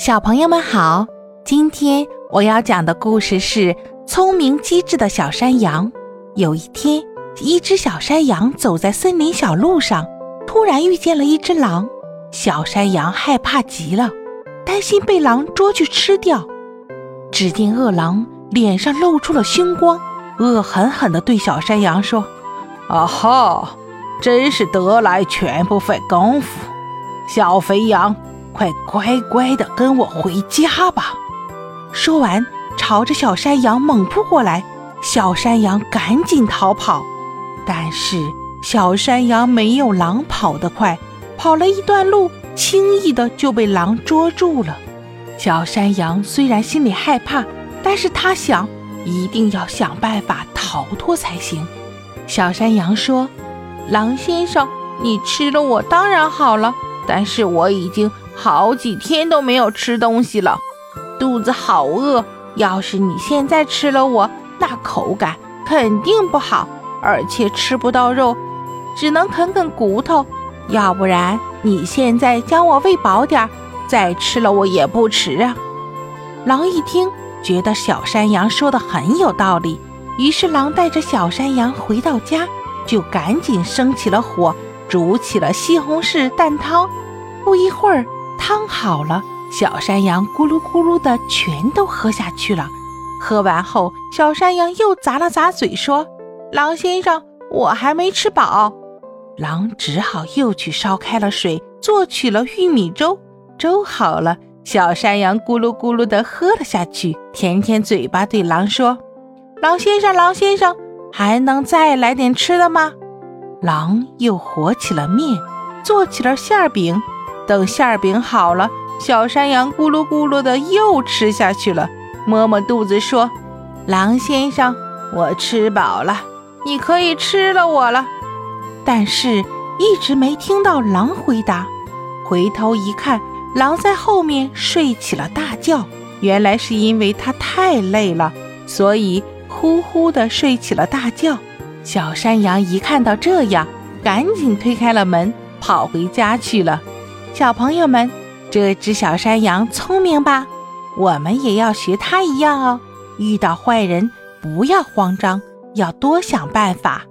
[0.00, 1.06] 小朋友们好，
[1.44, 3.74] 今天我要讲的故事是
[4.06, 5.92] 《聪明机智的小山羊》。
[6.36, 7.02] 有一天，
[7.42, 10.06] 一只小山羊走在森林小路上，
[10.46, 11.86] 突然遇见了一只狼。
[12.32, 14.08] 小山羊害怕极了，
[14.64, 16.46] 担心被狼捉去吃掉。
[17.30, 20.00] 只见恶狼脸上露出了凶光，
[20.38, 22.24] 恶狠狠地对小山羊说
[22.88, 23.76] ：“啊哈，
[24.22, 26.48] 真是得来全不费工夫，
[27.28, 28.16] 小肥羊。”
[28.52, 31.14] 快乖乖的跟我回家吧！
[31.92, 32.44] 说完，
[32.76, 34.64] 朝着小山羊猛扑过来。
[35.02, 37.02] 小山羊赶紧逃跑，
[37.64, 38.16] 但是
[38.62, 40.98] 小山羊没有狼跑得快，
[41.38, 44.76] 跑了一段路，轻易的就被狼捉住了。
[45.38, 47.42] 小山羊虽然心里害怕，
[47.82, 48.68] 但是他想，
[49.06, 51.66] 一定要想办法逃脱才行。
[52.26, 53.26] 小山羊说
[53.88, 54.68] ：“狼先生，
[55.02, 56.74] 你吃了我当然好了，
[57.06, 58.10] 但是我已经……”
[58.42, 60.58] 好几天都没有吃东西了，
[61.18, 62.24] 肚子好饿。
[62.54, 66.66] 要是你现在吃了我，那口感肯定不好，
[67.02, 68.34] 而且吃不到肉，
[68.96, 70.24] 只能啃啃骨头。
[70.68, 73.50] 要不然你现在将我喂饱点儿，
[73.86, 75.54] 再吃了我也不迟啊。
[76.46, 77.10] 狼一听，
[77.42, 79.78] 觉得小山羊说的很有道理，
[80.16, 82.48] 于是狼带着小山羊回到家，
[82.86, 84.56] 就赶紧生起了火，
[84.88, 86.88] 煮起了西红柿蛋汤。
[87.44, 88.06] 不一会儿。
[88.40, 92.66] 汤好了，小山羊咕噜咕噜的全都喝下去了。
[93.20, 96.06] 喝完后，小山羊又咂了咂嘴，说
[96.50, 98.72] ：“狼先生，我还没吃饱。”
[99.36, 103.20] 狼只好又去烧开了水，做起了玉米粥。
[103.58, 108.98] 粥好了，小山羊咕噜咕噜的喝了下去，舔舔嘴巴，对狼说
[109.60, 110.74] ：“狼先生，狼先生，
[111.12, 112.92] 还能再来点吃的吗？”
[113.60, 115.38] 狼又和起了面，
[115.84, 117.00] 做起了馅饼。
[117.50, 118.70] 等馅儿饼好了，
[119.00, 121.90] 小山羊咕噜咕噜的又吃下去了，
[122.24, 123.28] 摸摸肚子说
[123.88, 124.72] ：“狼先生，
[125.12, 126.22] 我吃饱了，
[126.64, 128.06] 你可以吃了我了。”
[128.86, 129.44] 但是，
[129.80, 131.66] 一直没听到狼回答。
[132.24, 133.20] 回头一看，
[133.56, 135.84] 狼在后面睡起了大觉。
[136.20, 138.32] 原来是因为它太累了，
[138.64, 141.36] 所以呼呼的睡起了大觉。
[141.82, 143.66] 小山羊一看到这样，
[144.04, 146.80] 赶紧推开了门，跑回家去了。
[147.32, 148.10] 小朋友们，
[148.50, 150.46] 这只小山羊聪明吧？
[150.98, 152.80] 我们也要学它一样哦。
[153.18, 154.10] 遇到坏人，
[154.42, 155.40] 不要慌张，
[155.74, 157.06] 要多想办法。